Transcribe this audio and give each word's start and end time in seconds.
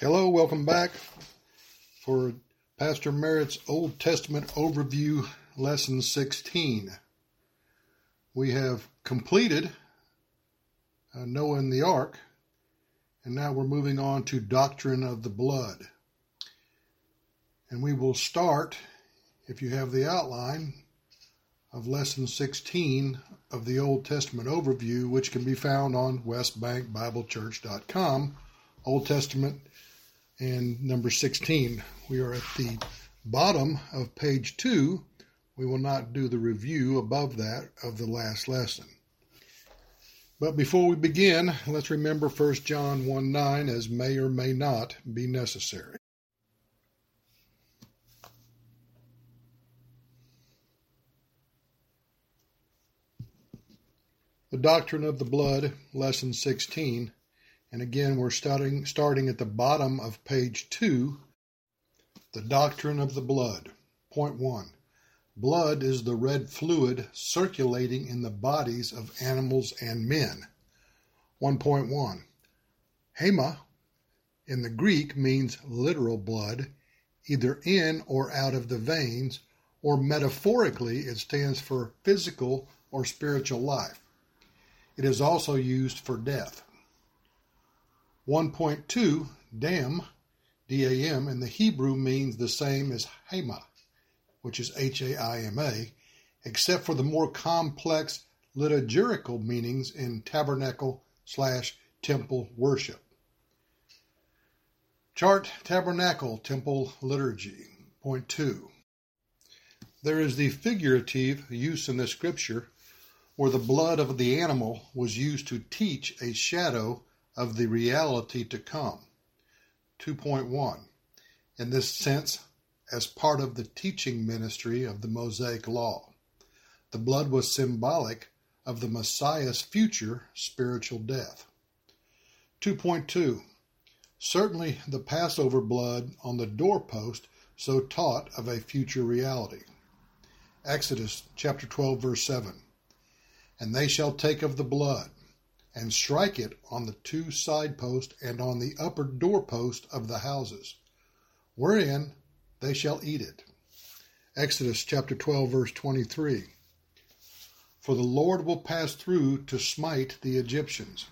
Hello, 0.00 0.28
welcome 0.28 0.64
back 0.64 0.92
for 2.04 2.32
Pastor 2.78 3.10
Merritt's 3.10 3.58
Old 3.66 3.98
Testament 3.98 4.46
Overview, 4.54 5.26
Lesson 5.56 6.02
16. 6.02 6.92
We 8.32 8.52
have 8.52 8.86
completed 9.02 9.72
uh, 11.12 11.24
Noah 11.26 11.58
and 11.58 11.72
the 11.72 11.82
Ark, 11.82 12.16
and 13.24 13.34
now 13.34 13.50
we're 13.50 13.64
moving 13.64 13.98
on 13.98 14.22
to 14.26 14.38
Doctrine 14.38 15.02
of 15.02 15.24
the 15.24 15.30
Blood. 15.30 15.88
And 17.68 17.82
we 17.82 17.92
will 17.92 18.14
start, 18.14 18.78
if 19.48 19.60
you 19.60 19.70
have 19.70 19.90
the 19.90 20.08
outline, 20.08 20.74
of 21.72 21.88
Lesson 21.88 22.28
16 22.28 23.18
of 23.50 23.64
the 23.64 23.80
Old 23.80 24.04
Testament 24.04 24.46
Overview, 24.46 25.10
which 25.10 25.32
can 25.32 25.42
be 25.42 25.54
found 25.54 25.96
on 25.96 26.20
westbankbiblechurch.com. 26.20 28.36
Old 28.84 29.08
Testament 29.08 29.60
and 30.40 30.82
number 30.82 31.10
16. 31.10 31.82
We 32.08 32.20
are 32.20 32.34
at 32.34 32.42
the 32.56 32.78
bottom 33.24 33.78
of 33.92 34.14
page 34.14 34.56
2. 34.56 35.04
We 35.56 35.66
will 35.66 35.78
not 35.78 36.12
do 36.12 36.28
the 36.28 36.38
review 36.38 36.98
above 36.98 37.36
that 37.36 37.70
of 37.82 37.98
the 37.98 38.06
last 38.06 38.48
lesson. 38.48 38.86
But 40.40 40.56
before 40.56 40.88
we 40.88 40.94
begin, 40.94 41.52
let's 41.66 41.90
remember 41.90 42.28
1 42.28 42.54
John 42.54 43.06
1 43.06 43.32
9 43.32 43.68
as 43.68 43.88
may 43.88 44.18
or 44.18 44.28
may 44.28 44.52
not 44.52 44.96
be 45.12 45.26
necessary. 45.26 45.96
The 54.50 54.58
Doctrine 54.58 55.04
of 55.04 55.18
the 55.18 55.24
Blood, 55.26 55.72
Lesson 55.92 56.32
16, 56.32 57.12
and 57.70 57.82
again, 57.82 58.16
we're 58.16 58.30
starting, 58.30 58.86
starting 58.86 59.28
at 59.28 59.38
the 59.38 59.44
bottom 59.44 60.00
of 60.00 60.24
page 60.24 60.70
2, 60.70 61.18
the 62.32 62.42
doctrine 62.42 62.98
of 62.98 63.14
the 63.14 63.20
blood. 63.20 63.70
Point 64.12 64.36
1. 64.36 64.70
Blood 65.36 65.82
is 65.82 66.02
the 66.02 66.14
red 66.14 66.48
fluid 66.50 67.08
circulating 67.12 68.06
in 68.06 68.22
the 68.22 68.30
bodies 68.30 68.92
of 68.92 69.12
animals 69.20 69.72
and 69.80 70.08
men. 70.08 70.46
1.1. 71.42 72.22
haima 73.20 73.58
in 74.46 74.62
the 74.62 74.70
Greek 74.70 75.14
means 75.14 75.58
literal 75.66 76.16
blood, 76.16 76.70
either 77.26 77.60
in 77.64 78.02
or 78.06 78.32
out 78.32 78.54
of 78.54 78.68
the 78.68 78.78
veins, 78.78 79.40
or 79.82 79.98
metaphorically, 79.98 81.00
it 81.00 81.18
stands 81.18 81.60
for 81.60 81.92
physical 82.02 82.66
or 82.90 83.04
spiritual 83.04 83.60
life. 83.60 84.02
It 84.96 85.04
is 85.04 85.20
also 85.20 85.54
used 85.54 85.98
for 85.98 86.16
death. 86.16 86.62
1.2, 88.28 89.26
dam, 89.58 90.02
D-A-M, 90.68 91.28
in 91.28 91.40
the 91.40 91.46
Hebrew 91.46 91.96
means 91.96 92.36
the 92.36 92.46
same 92.46 92.92
as 92.92 93.06
haima, 93.32 93.62
which 94.42 94.60
is 94.60 94.70
H-A-I-M-A, 94.76 95.92
except 96.44 96.84
for 96.84 96.94
the 96.94 97.02
more 97.02 97.30
complex 97.30 98.26
liturgical 98.54 99.38
meanings 99.38 99.90
in 99.90 100.20
tabernacle 100.20 101.04
slash 101.24 101.78
temple 102.02 102.50
worship. 102.54 103.02
Chart 105.14 105.50
Tabernacle 105.64 106.36
Temple 106.36 106.92
Liturgy. 107.00 107.88
Point 108.02 108.28
2. 108.28 108.70
There 110.02 110.20
is 110.20 110.36
the 110.36 110.50
figurative 110.50 111.50
use 111.50 111.88
in 111.88 111.96
the 111.96 112.06
scripture 112.06 112.68
where 113.36 113.50
the 113.50 113.58
blood 113.58 113.98
of 113.98 114.18
the 114.18 114.38
animal 114.38 114.82
was 114.94 115.16
used 115.16 115.48
to 115.48 115.64
teach 115.70 116.14
a 116.20 116.34
shadow 116.34 117.02
of 117.38 117.56
the 117.56 117.66
reality 117.66 118.42
to 118.42 118.58
come. 118.58 118.98
2.1. 120.00 120.80
In 121.56 121.70
this 121.70 121.88
sense, 121.88 122.40
as 122.90 123.06
part 123.06 123.40
of 123.40 123.54
the 123.54 123.62
teaching 123.62 124.26
ministry 124.26 124.82
of 124.82 125.02
the 125.02 125.08
Mosaic 125.08 125.68
Law, 125.68 126.10
the 126.90 126.98
blood 126.98 127.30
was 127.30 127.54
symbolic 127.54 128.28
of 128.66 128.80
the 128.80 128.88
Messiah's 128.88 129.62
future 129.62 130.24
spiritual 130.34 130.98
death. 130.98 131.46
2.2. 132.60 133.42
Certainly 134.18 134.80
the 134.88 134.98
Passover 134.98 135.60
blood 135.60 136.10
on 136.24 136.38
the 136.38 136.46
doorpost 136.46 137.28
so 137.56 137.78
taught 137.80 138.30
of 138.36 138.48
a 138.48 138.58
future 138.58 139.04
reality. 139.04 139.62
Exodus 140.64 141.22
chapter 141.36 141.68
12 141.68 142.02
verse 142.02 142.22
7. 142.24 142.52
And 143.60 143.72
they 143.72 143.86
shall 143.86 144.12
take 144.12 144.42
of 144.42 144.56
the 144.56 144.64
blood 144.64 145.10
and 145.78 145.92
strike 145.92 146.40
it 146.40 146.58
on 146.72 146.86
the 146.86 146.96
two 147.04 147.30
side 147.30 147.78
posts 147.78 148.12
and 148.20 148.40
on 148.40 148.58
the 148.58 148.74
upper 148.80 149.04
door 149.04 149.40
post 149.40 149.86
of 149.92 150.08
the 150.08 150.18
houses, 150.18 150.74
wherein 151.54 152.12
they 152.58 152.74
shall 152.74 153.00
eat 153.04 153.20
it. 153.20 153.44
Exodus 154.36 154.82
chapter 154.82 155.14
12, 155.14 155.48
verse 155.48 155.70
23. 155.70 156.46
For 157.78 157.94
the 157.94 158.02
Lord 158.02 158.44
will 158.44 158.56
pass 158.56 158.94
through 158.94 159.44
to 159.44 159.58
smite 159.60 160.18
the 160.20 160.36
Egyptians, 160.36 161.06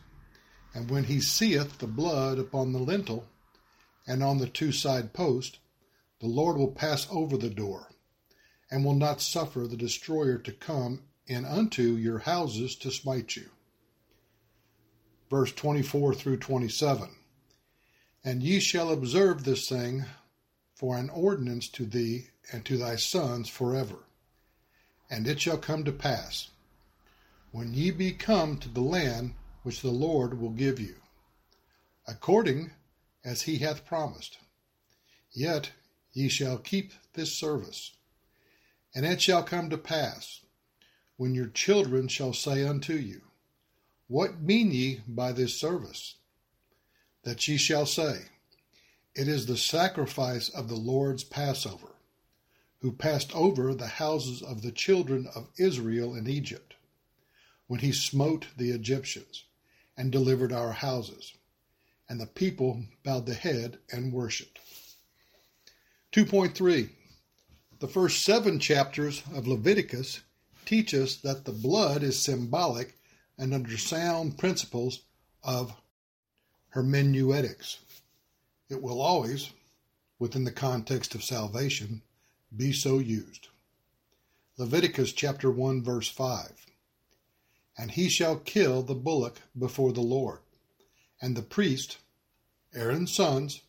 and 0.74 0.90
when 0.90 1.04
he 1.04 1.20
seeth 1.20 1.78
the 1.78 1.86
blood 1.86 2.40
upon 2.40 2.72
the 2.72 2.80
lintel 2.80 3.24
and 4.04 4.20
on 4.20 4.38
the 4.38 4.48
two 4.48 4.72
side 4.72 5.12
posts, 5.12 5.58
the 6.20 6.26
Lord 6.26 6.56
will 6.56 6.72
pass 6.72 7.06
over 7.08 7.36
the 7.36 7.50
door, 7.50 7.92
and 8.68 8.84
will 8.84 8.94
not 8.94 9.20
suffer 9.20 9.68
the 9.68 9.76
destroyer 9.76 10.38
to 10.38 10.50
come 10.50 11.02
in 11.28 11.44
unto 11.44 11.94
your 11.94 12.18
houses 12.18 12.74
to 12.76 12.90
smite 12.90 13.36
you 13.36 13.48
verse 15.28 15.52
24 15.52 16.14
through 16.14 16.38
27. 16.38 17.08
And 18.24 18.42
ye 18.42 18.60
shall 18.60 18.90
observe 18.90 19.44
this 19.44 19.68
thing 19.68 20.04
for 20.74 20.96
an 20.96 21.10
ordinance 21.10 21.68
to 21.68 21.84
thee 21.84 22.28
and 22.52 22.64
to 22.64 22.76
thy 22.76 22.96
sons 22.96 23.48
forever. 23.48 23.96
And 25.08 25.26
it 25.26 25.40
shall 25.40 25.58
come 25.58 25.84
to 25.84 25.92
pass, 25.92 26.50
when 27.52 27.72
ye 27.72 27.90
be 27.90 28.12
come 28.12 28.58
to 28.58 28.68
the 28.68 28.80
land 28.80 29.34
which 29.62 29.80
the 29.82 29.90
Lord 29.90 30.40
will 30.40 30.50
give 30.50 30.78
you, 30.78 30.96
according 32.06 32.72
as 33.24 33.42
he 33.42 33.58
hath 33.58 33.86
promised. 33.86 34.38
Yet 35.32 35.70
ye 36.12 36.28
shall 36.28 36.58
keep 36.58 36.92
this 37.14 37.32
service. 37.32 37.92
And 38.94 39.04
it 39.04 39.20
shall 39.20 39.42
come 39.42 39.70
to 39.70 39.78
pass, 39.78 40.40
when 41.16 41.34
your 41.34 41.48
children 41.48 42.08
shall 42.08 42.32
say 42.32 42.66
unto 42.66 42.94
you, 42.94 43.22
what 44.08 44.40
mean 44.40 44.70
ye 44.70 45.00
by 45.08 45.32
this 45.32 45.58
service? 45.58 46.14
That 47.24 47.48
ye 47.48 47.56
shall 47.56 47.86
say, 47.86 48.26
It 49.16 49.26
is 49.26 49.46
the 49.46 49.56
sacrifice 49.56 50.48
of 50.48 50.68
the 50.68 50.76
Lord's 50.76 51.24
Passover, 51.24 51.96
who 52.80 52.92
passed 52.92 53.34
over 53.34 53.74
the 53.74 53.86
houses 53.86 54.42
of 54.42 54.62
the 54.62 54.70
children 54.70 55.26
of 55.34 55.48
Israel 55.58 56.14
in 56.14 56.28
Egypt, 56.28 56.74
when 57.66 57.80
he 57.80 57.90
smote 57.90 58.46
the 58.56 58.70
Egyptians 58.70 59.44
and 59.96 60.12
delivered 60.12 60.52
our 60.52 60.72
houses. 60.72 61.32
And 62.08 62.20
the 62.20 62.26
people 62.26 62.84
bowed 63.02 63.26
the 63.26 63.34
head 63.34 63.78
and 63.90 64.12
worshipped. 64.12 64.60
2.3 66.12 66.90
The 67.80 67.88
first 67.88 68.22
seven 68.22 68.60
chapters 68.60 69.24
of 69.34 69.48
Leviticus 69.48 70.20
teach 70.64 70.94
us 70.94 71.16
that 71.16 71.44
the 71.44 71.52
blood 71.52 72.04
is 72.04 72.22
symbolic 72.22 72.95
and 73.38 73.52
under 73.52 73.76
sound 73.76 74.38
principles 74.38 75.00
of 75.42 75.74
hermeneutics. 76.70 77.78
It 78.68 78.82
will 78.82 79.00
always, 79.00 79.50
within 80.18 80.44
the 80.44 80.52
context 80.52 81.14
of 81.14 81.22
salvation, 81.22 82.02
be 82.54 82.72
so 82.72 82.98
used. 82.98 83.48
Leviticus 84.58 85.12
chapter 85.12 85.50
1 85.50 85.82
verse 85.82 86.08
5. 86.08 86.66
And 87.78 87.90
he 87.90 88.08
shall 88.08 88.36
kill 88.36 88.82
the 88.82 88.94
bullock 88.94 89.40
before 89.58 89.92
the 89.92 90.00
Lord, 90.00 90.38
and 91.20 91.36
the 91.36 91.42
priest, 91.42 91.98
Aaron's 92.74 93.12
sons, 93.12 93.60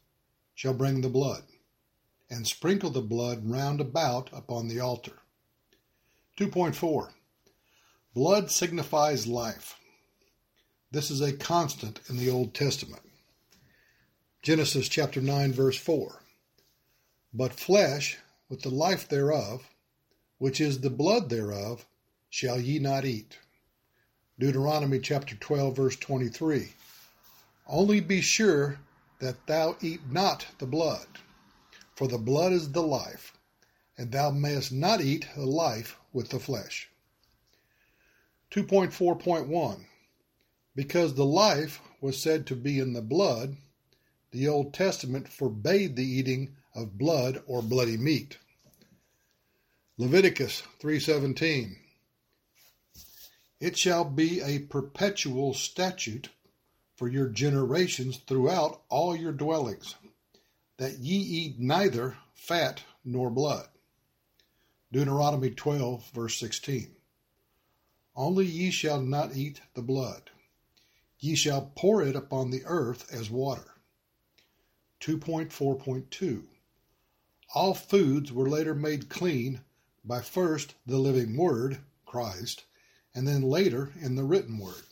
shall 0.55 0.73
bring 0.73 1.01
the 1.01 1.09
blood, 1.09 1.43
and 2.29 2.47
sprinkle 2.47 2.89
the 2.89 3.01
blood 3.01 3.45
round 3.49 3.81
about 3.81 4.29
upon 4.31 4.67
the 4.69 4.79
altar. 4.79 5.19
2.4 6.37 7.11
Blood 8.17 8.49
signifies 8.49 9.27
life. 9.27 9.79
This 10.89 11.11
is 11.11 11.21
a 11.21 11.37
constant 11.37 11.99
in 12.09 12.17
the 12.17 12.31
Old 12.31 12.55
Testament. 12.55 13.03
Genesis 14.41 14.89
chapter 14.89 15.21
9, 15.21 15.53
verse 15.53 15.77
4. 15.77 16.23
But 17.31 17.53
flesh, 17.53 18.17
with 18.49 18.63
the 18.63 18.71
life 18.71 19.07
thereof, 19.07 19.69
which 20.39 20.59
is 20.59 20.79
the 20.79 20.89
blood 20.89 21.29
thereof, 21.29 21.85
shall 22.27 22.59
ye 22.59 22.79
not 22.79 23.05
eat. 23.05 23.37
Deuteronomy 24.39 24.97
chapter 24.97 25.35
12, 25.35 25.75
verse 25.75 25.95
23. 25.97 26.73
Only 27.67 27.99
be 27.99 28.21
sure 28.21 28.79
that 29.19 29.45
thou 29.45 29.77
eat 29.79 30.01
not 30.09 30.47
the 30.57 30.65
blood, 30.65 31.05
for 31.93 32.07
the 32.07 32.17
blood 32.17 32.51
is 32.51 32.71
the 32.71 32.81
life, 32.81 33.33
and 33.95 34.11
thou 34.11 34.31
mayest 34.31 34.71
not 34.71 35.01
eat 35.01 35.27
the 35.35 35.45
life 35.45 35.99
with 36.11 36.29
the 36.29 36.39
flesh. 36.39 36.89
2.4.1 38.51 39.85
Because 40.73 41.13
the 41.13 41.25
life 41.25 41.81
was 41.99 42.21
said 42.21 42.47
to 42.47 42.55
be 42.55 42.79
in 42.79 42.93
the 42.93 43.01
blood, 43.01 43.57
the 44.31 44.47
Old 44.47 44.73
Testament 44.73 45.27
forbade 45.27 45.95
the 45.95 46.05
eating 46.05 46.55
of 46.73 46.97
blood 46.97 47.43
or 47.45 47.61
bloody 47.61 47.97
meat. 47.97 48.37
Leviticus 49.97 50.63
3:17 50.79 51.77
It 53.59 53.77
shall 53.77 54.05
be 54.05 54.41
a 54.41 54.59
perpetual 54.59 55.53
statute 55.53 56.29
for 56.95 57.09
your 57.09 57.27
generations 57.27 58.17
throughout 58.17 58.81
all 58.89 59.15
your 59.15 59.33
dwellings 59.33 59.95
that 60.77 60.99
ye 60.99 61.17
eat 61.17 61.59
neither 61.59 62.17
fat 62.33 62.83
nor 63.03 63.29
blood. 63.29 63.67
Deuteronomy 64.91 65.51
12 65.51 66.11
verse 66.11 66.37
16 66.37 66.96
Only 68.17 68.45
ye 68.45 68.71
shall 68.71 69.01
not 69.01 69.37
eat 69.37 69.61
the 69.73 69.81
blood 69.81 70.31
Ye 71.19 71.35
shall 71.35 71.71
pour 71.75 72.03
it 72.03 72.15
upon 72.15 72.51
the 72.51 72.63
earth 72.65 73.11
as 73.11 73.29
water. 73.29 73.73
2.4.2 75.01 76.43
All 77.55 77.73
foods 77.73 78.31
were 78.31 78.49
later 78.49 78.75
made 78.75 79.09
clean 79.09 79.61
by 80.05 80.21
first 80.21 80.75
the 80.85 80.99
living 80.99 81.35
Word, 81.35 81.79
Christ, 82.05 82.65
and 83.15 83.27
then 83.27 83.41
later 83.41 83.93
in 83.99 84.15
the 84.15 84.23
written 84.23 84.59
Word. 84.59 84.83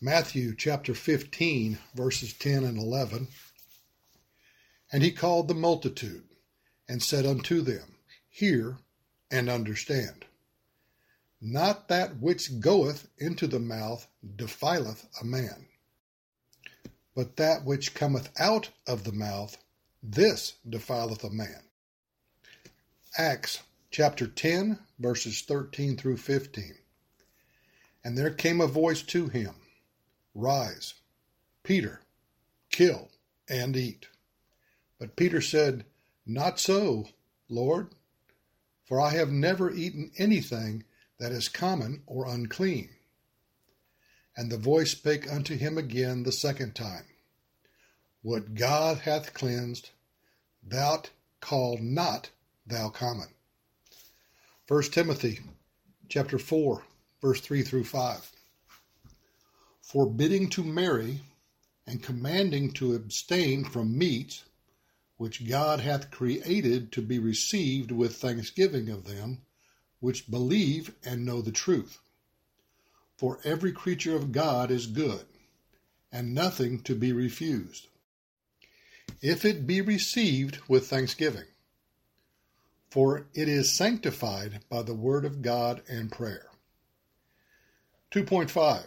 Matthew 0.00 0.54
chapter 0.56 0.94
15, 0.94 1.78
verses 1.94 2.32
10 2.32 2.64
and 2.64 2.78
11. 2.78 3.28
And 4.92 5.02
he 5.02 5.12
called 5.12 5.48
the 5.48 5.54
multitude 5.54 6.28
and 6.88 7.02
said 7.02 7.26
unto 7.26 7.60
them, 7.60 7.96
Hear 8.28 8.78
and 9.30 9.48
understand. 9.48 10.24
Not 11.40 11.88
that 11.88 12.18
which 12.18 12.58
goeth 12.58 13.08
into 13.16 13.46
the 13.46 13.60
mouth 13.60 14.08
defileth 14.36 15.06
a 15.20 15.24
man, 15.24 15.66
but 17.14 17.36
that 17.36 17.64
which 17.64 17.94
cometh 17.94 18.30
out 18.40 18.70
of 18.86 19.04
the 19.04 19.12
mouth, 19.12 19.56
this 20.02 20.54
defileth 20.68 21.22
a 21.22 21.30
man. 21.30 21.62
Acts 23.16 23.62
chapter 23.90 24.26
10, 24.26 24.78
verses 24.98 25.42
13 25.42 25.96
through 25.96 26.16
15. 26.16 26.74
And 28.02 28.18
there 28.18 28.30
came 28.30 28.60
a 28.60 28.66
voice 28.66 29.02
to 29.02 29.28
him 29.28 29.54
Rise, 30.34 30.94
Peter, 31.62 32.00
kill 32.70 33.10
and 33.48 33.76
eat. 33.76 34.08
But 34.98 35.16
Peter 35.16 35.40
said, 35.40 35.84
Not 36.26 36.58
so, 36.58 37.08
Lord, 37.48 37.90
for 38.84 39.00
I 39.00 39.10
have 39.10 39.30
never 39.30 39.70
eaten 39.70 40.10
anything 40.18 40.84
that 41.18 41.32
is 41.32 41.48
common 41.48 42.02
or 42.06 42.28
unclean. 42.28 42.90
And 44.36 44.50
the 44.50 44.58
voice 44.58 44.92
spake 44.92 45.30
unto 45.30 45.56
him 45.56 45.76
again 45.76 46.22
the 46.22 46.32
second 46.32 46.74
time, 46.74 47.04
What 48.22 48.54
God 48.54 48.98
hath 48.98 49.34
cleansed, 49.34 49.90
thou 50.62 51.02
call 51.40 51.78
not 51.78 52.30
thou 52.66 52.88
common. 52.88 53.28
1 54.68 54.82
Timothy 54.84 55.40
chapter 56.08 56.38
4, 56.38 56.82
verse 57.20 57.40
3 57.40 57.62
through 57.62 57.84
5. 57.84 58.32
Forbidding 59.82 60.50
to 60.50 60.62
marry 60.62 61.20
and 61.86 62.02
commanding 62.02 62.72
to 62.72 62.94
abstain 62.94 63.64
from 63.64 63.96
meats 63.96 64.44
which 65.16 65.48
God 65.48 65.80
hath 65.80 66.10
created 66.10 66.92
to 66.92 67.02
be 67.02 67.18
received 67.18 67.90
with 67.90 68.16
thanksgiving 68.16 68.88
of 68.88 69.04
them 69.04 69.40
which 70.00 70.30
believe 70.30 70.94
and 71.04 71.24
know 71.24 71.42
the 71.42 71.52
truth. 71.52 71.98
For 73.16 73.40
every 73.44 73.72
creature 73.72 74.14
of 74.14 74.32
God 74.32 74.70
is 74.70 74.86
good, 74.86 75.26
and 76.12 76.34
nothing 76.34 76.80
to 76.82 76.94
be 76.94 77.12
refused, 77.12 77.88
if 79.20 79.44
it 79.44 79.66
be 79.66 79.80
received 79.80 80.58
with 80.68 80.86
thanksgiving. 80.88 81.46
For 82.90 83.26
it 83.34 83.48
is 83.48 83.72
sanctified 83.72 84.60
by 84.70 84.82
the 84.82 84.94
word 84.94 85.24
of 85.24 85.42
God 85.42 85.82
and 85.88 86.10
prayer. 86.10 86.46
2.5 88.12 88.86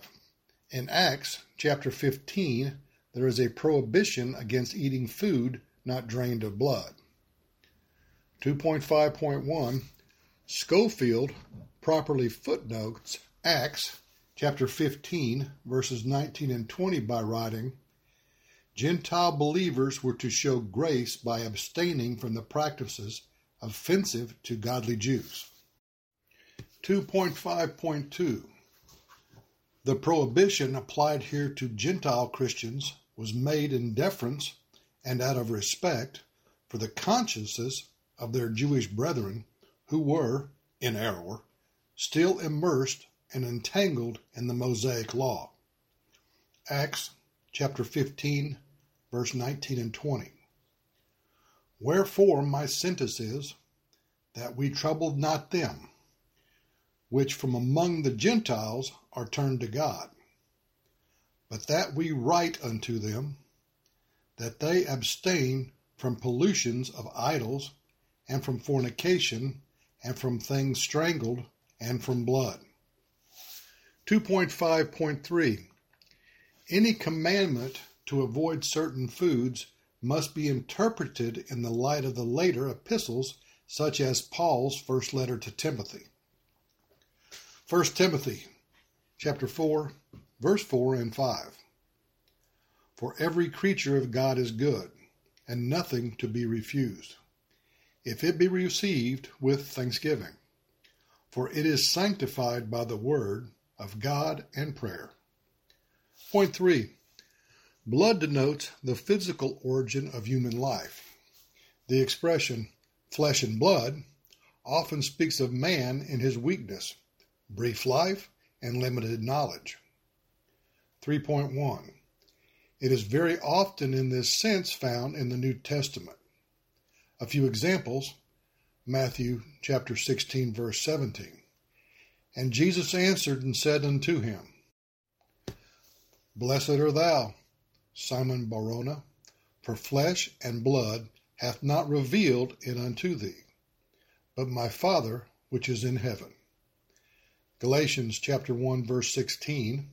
In 0.71 0.89
Acts 0.89 1.43
chapter 1.57 1.91
15, 1.91 2.79
there 3.13 3.27
is 3.27 3.39
a 3.39 3.49
prohibition 3.49 4.33
against 4.35 4.75
eating 4.75 5.07
food 5.07 5.61
not 5.85 6.07
drained 6.07 6.43
of 6.43 6.57
blood. 6.57 6.93
2.5.1 8.41 9.83
Scofield 10.53 11.31
properly 11.79 12.27
footnotes 12.27 13.19
Acts 13.41 14.01
chapter 14.35 14.67
15, 14.67 15.49
verses 15.63 16.03
19 16.03 16.51
and 16.51 16.67
20 16.67 16.99
by 16.99 17.21
writing, 17.21 17.71
Gentile 18.75 19.31
believers 19.31 20.03
were 20.03 20.13
to 20.15 20.29
show 20.29 20.59
grace 20.59 21.15
by 21.15 21.39
abstaining 21.39 22.17
from 22.17 22.33
the 22.33 22.41
practices 22.41 23.21
offensive 23.61 24.35
to 24.43 24.57
godly 24.57 24.97
Jews. 24.97 25.49
2.5.2 26.83 28.43
The 29.85 29.95
prohibition 29.95 30.75
applied 30.75 31.23
here 31.23 31.47
to 31.47 31.69
Gentile 31.69 32.27
Christians 32.27 32.95
was 33.15 33.33
made 33.33 33.71
in 33.71 33.93
deference 33.93 34.55
and 35.05 35.21
out 35.21 35.37
of 35.37 35.49
respect 35.49 36.23
for 36.67 36.77
the 36.77 36.89
consciences 36.89 37.85
of 38.19 38.33
their 38.33 38.49
Jewish 38.49 38.87
brethren 38.87 39.45
who 39.91 39.99
were, 39.99 40.49
in 40.79 40.95
error, 40.95 41.41
still 41.97 42.39
immersed 42.39 43.07
and 43.33 43.43
entangled 43.43 44.19
in 44.33 44.47
the 44.47 44.53
Mosaic 44.53 45.13
law. 45.13 45.51
Acts 46.69 47.09
chapter 47.51 47.83
15, 47.83 48.57
verse 49.11 49.33
19 49.33 49.77
and 49.77 49.93
20. 49.93 50.31
Wherefore 51.81 52.41
my 52.41 52.65
sentence 52.65 53.19
is 53.19 53.55
that 54.33 54.55
we 54.55 54.69
troubled 54.69 55.19
not 55.19 55.51
them, 55.51 55.89
which 57.09 57.33
from 57.33 57.53
among 57.53 58.03
the 58.03 58.11
Gentiles 58.11 58.93
are 59.11 59.27
turned 59.27 59.59
to 59.59 59.67
God, 59.67 60.09
but 61.49 61.67
that 61.67 61.93
we 61.93 62.13
write 62.13 62.63
unto 62.63 62.97
them 62.97 63.35
that 64.37 64.61
they 64.61 64.85
abstain 64.85 65.73
from 65.97 66.15
pollutions 66.15 66.89
of 66.89 67.11
idols 67.13 67.71
and 68.29 68.41
from 68.41 68.57
fornication 68.57 69.61
and 70.03 70.17
from 70.17 70.39
things 70.39 70.79
strangled, 70.79 71.43
and 71.79 72.03
from 72.03 72.25
blood. 72.25 72.59
2.5.3 74.07 75.67
Any 76.69 76.93
commandment 76.93 77.81
to 78.07 78.21
avoid 78.21 78.63
certain 78.63 79.07
foods 79.07 79.67
must 80.01 80.33
be 80.33 80.47
interpreted 80.47 81.45
in 81.49 81.61
the 81.61 81.69
light 81.69 82.03
of 82.03 82.15
the 82.15 82.23
later 82.23 82.67
epistles, 82.69 83.35
such 83.67 84.01
as 84.01 84.21
Paul's 84.21 84.75
first 84.75 85.13
letter 85.13 85.37
to 85.37 85.51
Timothy. 85.51 86.07
1 87.69 87.83
Timothy 87.85 88.45
chapter 89.17 89.47
4, 89.47 89.93
verse 90.39 90.63
4 90.63 90.95
and 90.95 91.15
5. 91.15 91.57
For 92.97 93.15
every 93.19 93.49
creature 93.49 93.97
of 93.97 94.11
God 94.11 94.37
is 94.37 94.51
good, 94.51 94.91
and 95.47 95.69
nothing 95.69 96.15
to 96.17 96.27
be 96.27 96.45
refused 96.45 97.15
if 98.03 98.23
it 98.23 98.37
be 98.37 98.47
received 98.47 99.29
with 99.39 99.67
thanksgiving, 99.67 100.35
for 101.31 101.49
it 101.51 101.65
is 101.65 101.89
sanctified 101.89 102.69
by 102.69 102.83
the 102.83 102.97
word 102.97 103.51
of 103.77 103.99
God 103.99 104.45
and 104.55 104.75
prayer. 104.75 105.11
Point 106.31 106.53
three 106.53 106.91
blood 107.85 108.19
denotes 108.19 108.71
the 108.83 108.95
physical 108.95 109.59
origin 109.63 110.09
of 110.13 110.25
human 110.25 110.57
life. 110.57 111.17
The 111.87 111.99
expression 111.99 112.69
flesh 113.11 113.43
and 113.43 113.59
blood 113.59 114.03
often 114.65 115.01
speaks 115.01 115.39
of 115.39 115.51
man 115.51 116.05
in 116.07 116.19
his 116.19 116.37
weakness, 116.37 116.95
brief 117.49 117.85
life, 117.85 118.29
and 118.61 118.77
limited 118.77 119.21
knowledge. 119.21 119.77
3.1 121.01 121.91
It 122.79 122.91
is 122.91 123.03
very 123.03 123.39
often 123.39 123.93
in 123.93 124.09
this 124.09 124.31
sense 124.31 124.71
found 124.71 125.15
in 125.15 125.29
the 125.29 125.37
New 125.37 125.55
Testament. 125.55 126.17
A 127.21 127.27
few 127.27 127.45
examples 127.45 128.15
Matthew 128.83 129.43
chapter 129.61 129.95
16, 129.95 130.55
verse 130.55 130.81
17. 130.81 131.27
And 132.35 132.51
Jesus 132.51 132.95
answered 132.95 133.43
and 133.43 133.55
said 133.55 133.85
unto 133.85 134.21
him, 134.21 134.39
Blessed 136.35 136.69
are 136.69 136.91
thou, 136.91 137.35
Simon 137.93 138.45
Barjona, 138.45 139.03
for 139.61 139.75
flesh 139.75 140.31
and 140.43 140.63
blood 140.63 141.09
hath 141.35 141.61
not 141.61 141.87
revealed 141.87 142.57
it 142.61 142.75
unto 142.75 143.13
thee, 143.13 143.43
but 144.35 144.47
my 144.47 144.67
Father 144.67 145.27
which 145.49 145.69
is 145.69 145.83
in 145.83 145.97
heaven. 145.97 146.33
Galatians 147.59 148.17
chapter 148.17 148.55
1 148.55 148.83
verse 148.83 149.13
16 149.13 149.91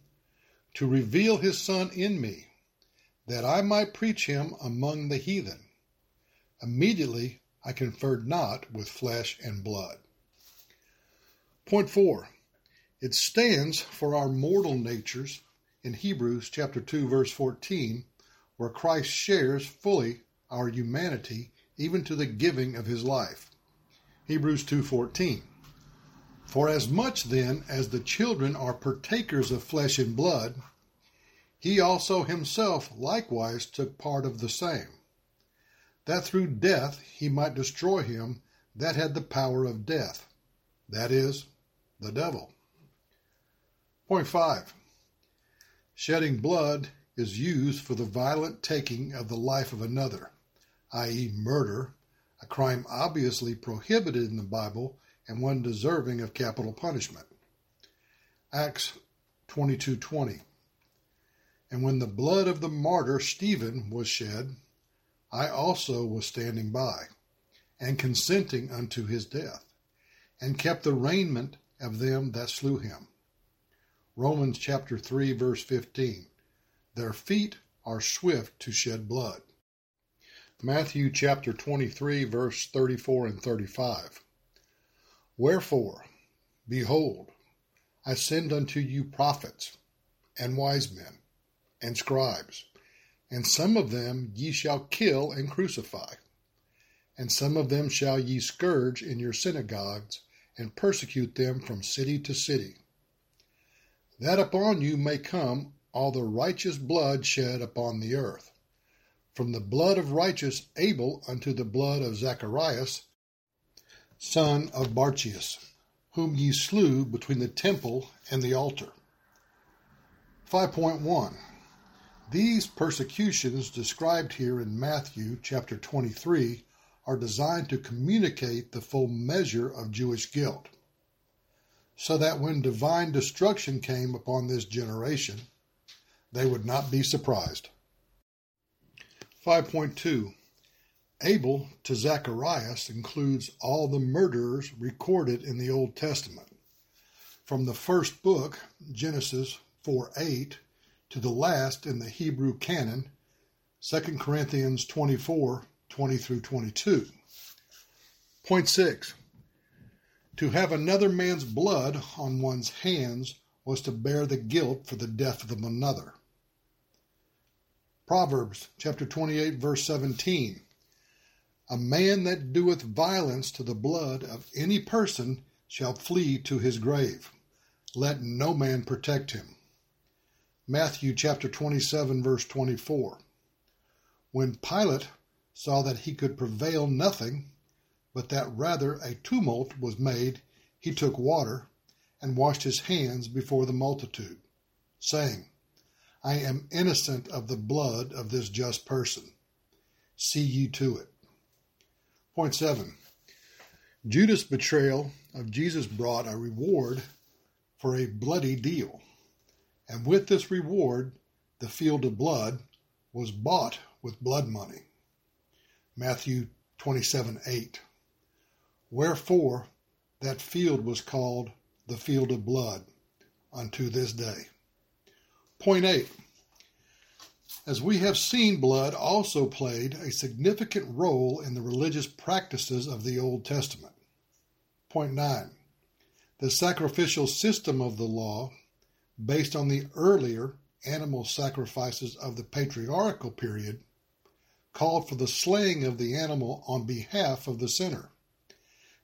to 0.72 0.86
reveal 0.86 1.36
his 1.36 1.58
son 1.58 1.90
in 1.90 2.22
me 2.22 2.46
that 3.26 3.44
I 3.44 3.60
might 3.60 3.92
preach 3.92 4.24
him 4.24 4.54
among 4.62 5.10
the 5.10 5.18
heathen 5.18 5.67
Immediately 6.62 7.42
I 7.64 7.72
conferred 7.72 8.26
not 8.26 8.72
with 8.72 8.88
flesh 8.88 9.38
and 9.42 9.62
blood. 9.62 9.98
Point 11.66 11.90
four, 11.90 12.30
it 13.00 13.14
stands 13.14 13.80
for 13.80 14.14
our 14.14 14.28
mortal 14.28 14.76
natures 14.76 15.42
in 15.84 15.94
Hebrews 15.94 16.50
chapter 16.50 16.80
2 16.80 17.08
verse 17.08 17.30
14, 17.30 18.04
where 18.56 18.70
Christ 18.70 19.10
shares 19.10 19.66
fully 19.66 20.22
our 20.50 20.68
humanity 20.68 21.52
even 21.76 22.02
to 22.04 22.16
the 22.16 22.26
giving 22.26 22.74
of 22.74 22.86
his 22.86 23.04
life. 23.04 23.50
Hebrews 24.26 24.64
2:14 24.64 25.42
For 26.44 26.68
as 26.68 26.88
much 26.88 27.24
then 27.24 27.64
as 27.68 27.90
the 27.90 28.00
children 28.00 28.56
are 28.56 28.74
partakers 28.74 29.50
of 29.50 29.62
flesh 29.62 29.98
and 29.98 30.16
blood, 30.16 30.60
he 31.58 31.80
also 31.80 32.24
himself 32.24 32.90
likewise 32.96 33.64
took 33.64 33.96
part 33.96 34.26
of 34.26 34.40
the 34.40 34.48
same, 34.48 34.88
that 36.08 36.24
through 36.24 36.46
death 36.46 37.00
he 37.02 37.28
might 37.28 37.54
destroy 37.54 38.00
him 38.00 38.40
that 38.74 38.96
had 38.96 39.12
the 39.12 39.20
power 39.20 39.66
of 39.66 39.84
death, 39.84 40.26
that 40.88 41.10
is, 41.10 41.44
the 42.00 42.10
devil. 42.10 42.50
Point 44.08 44.26
5. 44.26 44.72
Shedding 45.94 46.38
blood 46.38 46.88
is 47.18 47.38
used 47.38 47.84
for 47.84 47.94
the 47.94 48.06
violent 48.06 48.62
taking 48.62 49.12
of 49.12 49.28
the 49.28 49.36
life 49.36 49.74
of 49.74 49.82
another, 49.82 50.30
i.e., 50.92 51.30
murder, 51.34 51.92
a 52.40 52.46
crime 52.46 52.86
obviously 52.88 53.54
prohibited 53.54 54.30
in 54.30 54.38
the 54.38 54.42
Bible 54.42 54.98
and 55.26 55.42
one 55.42 55.60
deserving 55.60 56.22
of 56.22 56.32
capital 56.32 56.72
punishment. 56.72 57.26
Acts 58.50 58.94
22:20 59.48 60.40
And 61.70 61.82
when 61.82 61.98
the 61.98 62.06
blood 62.06 62.48
of 62.48 62.62
the 62.62 62.68
martyr 62.70 63.20
Stephen 63.20 63.90
was 63.90 64.08
shed, 64.08 64.56
I 65.30 65.48
also 65.48 66.04
was 66.04 66.26
standing 66.26 66.70
by, 66.70 67.06
and 67.78 67.98
consenting 67.98 68.70
unto 68.70 69.06
his 69.06 69.26
death, 69.26 69.64
and 70.40 70.58
kept 70.58 70.84
the 70.84 70.94
raiment 70.94 71.56
of 71.80 71.98
them 71.98 72.32
that 72.32 72.50
slew 72.50 72.78
him. 72.78 73.08
Romans 74.16 74.58
chapter 74.58 74.98
3 74.98 75.32
verse 75.32 75.62
15 75.62 76.26
their 76.98 77.12
feet 77.12 77.58
are 77.84 78.00
swift 78.00 78.58
to 78.58 78.72
shed 78.72 79.06
blood. 79.06 79.40
Matthew 80.60 81.12
chapter 81.12 81.52
23, 81.52 82.24
verse 82.24 82.66
34 82.66 83.28
and 83.28 83.40
35. 83.40 84.24
Wherefore, 85.36 86.04
behold, 86.68 87.30
I 88.04 88.14
send 88.14 88.52
unto 88.52 88.80
you 88.80 89.04
prophets 89.04 89.76
and 90.36 90.56
wise 90.56 90.90
men 90.90 91.20
and 91.80 91.96
scribes, 91.96 92.64
and 93.30 93.46
some 93.46 93.76
of 93.76 93.90
them 93.90 94.32
ye 94.34 94.50
shall 94.50 94.80
kill 94.80 95.32
and 95.32 95.50
crucify, 95.50 96.14
and 97.16 97.30
some 97.30 97.56
of 97.56 97.68
them 97.68 97.88
shall 97.88 98.18
ye 98.18 98.40
scourge 98.40 99.02
in 99.02 99.18
your 99.18 99.32
synagogues 99.32 100.20
and 100.56 100.76
persecute 100.76 101.34
them 101.34 101.60
from 101.60 101.82
city 101.82 102.18
to 102.18 102.34
city, 102.34 102.76
that 104.18 104.38
upon 104.38 104.80
you 104.80 104.96
may 104.96 105.18
come 105.18 105.72
all 105.92 106.10
the 106.10 106.22
righteous 106.22 106.78
blood 106.78 107.24
shed 107.24 107.60
upon 107.60 108.00
the 108.00 108.14
earth, 108.14 108.50
from 109.34 109.52
the 109.52 109.60
blood 109.60 109.98
of 109.98 110.12
righteous 110.12 110.68
Abel 110.76 111.22
unto 111.28 111.52
the 111.52 111.64
blood 111.64 112.02
of 112.02 112.16
Zacharias, 112.16 113.02
son 114.18 114.70
of 114.72 114.94
Barachias, 114.94 115.58
whom 116.12 116.34
ye 116.34 116.50
slew 116.50 117.04
between 117.04 117.38
the 117.38 117.48
temple 117.48 118.10
and 118.30 118.42
the 118.42 118.54
altar. 118.54 118.88
5.1 120.50 121.34
These 122.30 122.66
persecutions 122.66 123.70
described 123.70 124.34
here 124.34 124.60
in 124.60 124.78
Matthew 124.78 125.38
chapter 125.42 125.78
23 125.78 126.62
are 127.06 127.16
designed 127.16 127.70
to 127.70 127.78
communicate 127.78 128.70
the 128.70 128.82
full 128.82 129.08
measure 129.08 129.70
of 129.70 129.90
Jewish 129.90 130.30
guilt, 130.30 130.68
so 131.96 132.18
that 132.18 132.38
when 132.38 132.60
divine 132.60 133.12
destruction 133.12 133.80
came 133.80 134.14
upon 134.14 134.46
this 134.46 134.66
generation, 134.66 135.40
they 136.30 136.44
would 136.44 136.66
not 136.66 136.90
be 136.90 137.02
surprised. 137.02 137.70
5.2 139.46 140.34
Abel 141.22 141.66
to 141.84 141.94
Zacharias 141.94 142.90
includes 142.90 143.52
all 143.58 143.88
the 143.88 143.98
murderers 143.98 144.74
recorded 144.74 145.44
in 145.44 145.56
the 145.56 145.70
Old 145.70 145.96
Testament. 145.96 146.58
From 147.46 147.64
the 147.64 147.72
first 147.72 148.22
book, 148.22 148.58
Genesis 148.92 149.58
4 149.82 150.10
8, 150.18 150.58
to 151.10 151.20
the 151.20 151.30
last 151.30 151.86
in 151.86 151.98
the 151.98 152.08
Hebrew 152.08 152.58
canon, 152.58 153.10
2 153.80 154.00
Chronicles 154.18 154.84
24 154.84 155.66
20 155.88 156.16
through 156.18 156.40
22. 156.40 157.08
Point 158.46 158.68
6 158.68 159.14
To 160.36 160.50
have 160.50 160.72
another 160.72 161.08
man's 161.08 161.44
blood 161.44 162.02
on 162.16 162.42
one's 162.42 162.70
hands 162.70 163.36
was 163.64 163.80
to 163.82 163.92
bear 163.92 164.26
the 164.26 164.36
guilt 164.36 164.86
for 164.86 164.96
the 164.96 165.06
death 165.06 165.42
of 165.42 165.50
another. 165.50 166.14
Proverbs 168.06 168.68
chapter 168.78 169.04
28 169.04 169.54
verse 169.54 169.84
17. 169.84 170.62
A 171.70 171.76
man 171.76 172.24
that 172.24 172.52
doeth 172.52 172.82
violence 172.82 173.50
to 173.52 173.62
the 173.62 173.74
blood 173.74 174.24
of 174.24 174.46
any 174.56 174.78
person 174.78 175.44
shall 175.66 175.94
flee 175.94 176.38
to 176.38 176.58
his 176.58 176.78
grave. 176.78 177.30
Let 177.94 178.22
no 178.22 178.54
man 178.54 178.84
protect 178.84 179.32
him. 179.32 179.56
Matthew 180.70 181.14
chapter 181.14 181.48
27 181.48 182.22
verse 182.22 182.44
24. 182.44 183.16
When 184.32 184.56
Pilate 184.56 185.08
saw 185.54 185.80
that 185.80 186.00
he 186.00 186.12
could 186.12 186.36
prevail 186.36 186.86
nothing, 186.86 187.48
but 188.12 188.28
that 188.28 188.52
rather 188.54 188.98
a 189.02 189.14
tumult 189.14 189.78
was 189.80 189.98
made, 189.98 190.42
he 190.78 190.92
took 190.92 191.18
water 191.18 191.68
and 192.20 192.36
washed 192.36 192.64
his 192.64 192.80
hands 192.80 193.28
before 193.28 193.64
the 193.64 193.72
multitude, 193.72 194.36
saying, 194.98 195.46
I 196.22 196.34
am 196.34 196.68
innocent 196.70 197.28
of 197.28 197.48
the 197.48 197.56
blood 197.56 198.12
of 198.12 198.30
this 198.30 198.50
just 198.50 198.84
person. 198.84 199.32
See 200.16 200.42
ye 200.42 200.68
to 200.68 200.98
it. 200.98 201.08
Point 202.34 202.54
seven 202.54 202.92
Judas' 204.06 204.42
betrayal 204.42 205.12
of 205.34 205.50
Jesus 205.50 205.86
brought 205.86 206.28
a 206.28 206.36
reward 206.36 207.02
for 207.78 207.96
a 207.96 208.04
bloody 208.04 208.54
deal. 208.54 209.00
And 209.88 210.06
with 210.06 210.26
this 210.26 210.50
reward, 210.50 211.12
the 211.60 211.68
field 211.68 212.04
of 212.04 212.18
blood 212.18 212.60
was 213.12 213.30
bought 213.30 213.78
with 214.02 214.20
blood 214.20 214.48
money. 214.48 214.82
Matthew 215.96 216.46
27 216.78 217.40
8. 217.46 217.80
Wherefore 218.90 219.66
that 220.20 220.40
field 220.40 220.84
was 220.84 221.00
called 221.00 221.50
the 221.86 221.96
field 221.96 222.30
of 222.32 222.44
blood 222.44 222.82
unto 223.52 223.88
this 223.88 224.12
day. 224.12 224.48
Point 225.58 225.84
eight. 225.84 226.08
As 227.66 227.82
we 227.82 227.98
have 227.98 228.16
seen, 228.16 228.60
blood 228.60 228.94
also 228.94 229.46
played 229.46 229.94
a 229.94 230.10
significant 230.10 230.86
role 230.96 231.40
in 231.40 231.54
the 231.54 231.60
religious 231.60 232.06
practices 232.06 232.86
of 232.86 233.04
the 233.04 233.18
Old 233.18 233.44
Testament. 233.44 233.94
Point 234.88 235.14
nine. 235.14 235.50
The 236.40 236.50
sacrificial 236.50 237.26
system 237.26 237.80
of 237.80 237.96
the 237.96 238.04
law, 238.04 238.52
based 239.24 239.56
on 239.56 239.68
the 239.68 239.86
earlier 239.94 240.54
animal 240.86 241.24
sacrifices 241.24 242.16
of 242.16 242.36
the 242.36 242.44
patriarchal 242.44 243.30
period, 243.30 243.80
called 244.72 245.08
for 245.08 245.16
the 245.16 245.26
slaying 245.26 245.84
of 245.84 245.98
the 245.98 246.14
animal 246.14 246.62
on 246.68 246.84
behalf 246.84 247.48
of 247.48 247.58
the 247.58 247.68
sinner, 247.68 248.10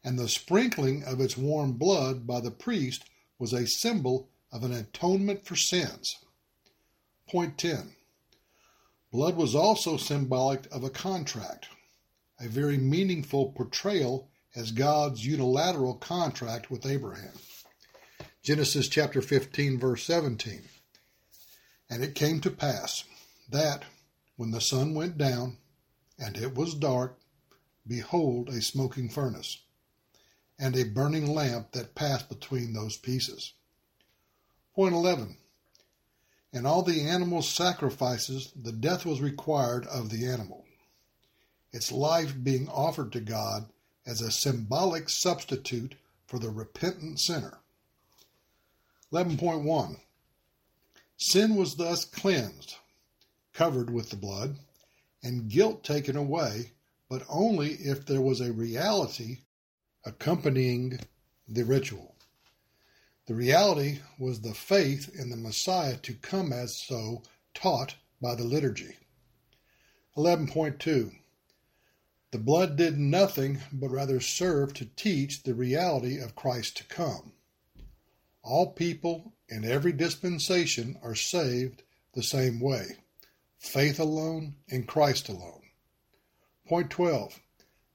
and 0.04 0.18
the 0.18 0.28
sprinkling 0.28 1.02
of 1.04 1.20
its 1.20 1.36
warm 1.36 1.72
blood 1.72 2.26
by 2.26 2.40
the 2.40 2.50
priest 2.50 3.04
was 3.38 3.52
a 3.52 3.66
symbol 3.66 4.28
of 4.52 4.62
an 4.62 4.72
atonement 4.72 5.44
for 5.44 5.56
sins. 5.56 6.16
Point 7.28 7.58
10. 7.58 7.96
Blood 9.10 9.36
was 9.36 9.54
also 9.54 9.96
symbolic 9.96 10.66
of 10.72 10.84
a 10.84 10.90
contract, 10.90 11.68
a 12.40 12.48
very 12.48 12.78
meaningful 12.78 13.52
portrayal 13.52 14.28
as 14.54 14.70
God's 14.70 15.26
unilateral 15.26 15.94
contract 15.94 16.70
with 16.70 16.86
Abraham. 16.86 17.32
Genesis 18.44 18.88
chapter 18.88 19.22
15, 19.22 19.78
verse 19.78 20.04
17. 20.04 20.60
And 21.88 22.04
it 22.04 22.14
came 22.14 22.42
to 22.42 22.50
pass 22.50 23.04
that 23.48 23.84
when 24.36 24.50
the 24.50 24.60
sun 24.60 24.92
went 24.92 25.16
down 25.16 25.56
and 26.18 26.36
it 26.36 26.54
was 26.54 26.74
dark, 26.74 27.18
behold, 27.86 28.50
a 28.50 28.60
smoking 28.60 29.08
furnace, 29.08 29.62
and 30.58 30.76
a 30.76 30.84
burning 30.84 31.34
lamp 31.34 31.72
that 31.72 31.94
passed 31.94 32.28
between 32.28 32.74
those 32.74 32.98
pieces. 32.98 33.54
Point 34.74 34.94
11 34.94 35.38
in 36.52 36.66
all 36.66 36.82
the 36.82 37.00
animal's 37.00 37.48
sacrifices, 37.48 38.52
the 38.54 38.72
death 38.72 39.06
was 39.06 39.22
required 39.22 39.86
of 39.86 40.10
the 40.10 40.26
animal, 40.26 40.66
its 41.72 41.90
life 41.90 42.34
being 42.42 42.68
offered 42.68 43.10
to 43.12 43.20
God 43.20 43.70
as 44.06 44.20
a 44.20 44.30
symbolic 44.30 45.08
substitute 45.08 45.94
for 46.26 46.38
the 46.38 46.50
repentant 46.50 47.18
sinner. 47.18 47.58
11.1 49.14 49.96
Sin 51.16 51.54
was 51.54 51.76
thus 51.76 52.04
cleansed, 52.04 52.74
covered 53.52 53.88
with 53.88 54.10
the 54.10 54.16
blood, 54.16 54.56
and 55.22 55.48
guilt 55.48 55.84
taken 55.84 56.16
away, 56.16 56.72
but 57.08 57.24
only 57.28 57.74
if 57.74 58.04
there 58.04 58.20
was 58.20 58.40
a 58.40 58.52
reality 58.52 59.42
accompanying 60.04 60.98
the 61.46 61.62
ritual. 61.62 62.16
The 63.26 63.36
reality 63.36 64.00
was 64.18 64.40
the 64.40 64.52
faith 64.52 65.14
in 65.16 65.30
the 65.30 65.36
Messiah 65.36 65.96
to 65.98 66.14
come 66.14 66.52
as 66.52 66.76
so 66.76 67.22
taught 67.54 67.94
by 68.20 68.34
the 68.34 68.42
liturgy. 68.42 68.96
11.2 70.16 71.14
The 72.32 72.38
blood 72.38 72.74
did 72.74 72.98
nothing 72.98 73.60
but 73.72 73.92
rather 73.92 74.18
serve 74.18 74.74
to 74.74 74.86
teach 74.86 75.44
the 75.44 75.54
reality 75.54 76.18
of 76.18 76.34
Christ 76.34 76.78
to 76.78 76.84
come. 76.86 77.33
All 78.46 78.72
people 78.72 79.32
in 79.48 79.64
every 79.64 79.92
dispensation 79.92 80.98
are 81.02 81.14
saved 81.14 81.82
the 82.12 82.22
same 82.22 82.60
way 82.60 82.98
faith 83.58 83.98
alone 83.98 84.54
in 84.68 84.84
Christ 84.84 85.30
alone. 85.30 85.62
Point 86.68 86.90
12. 86.90 87.40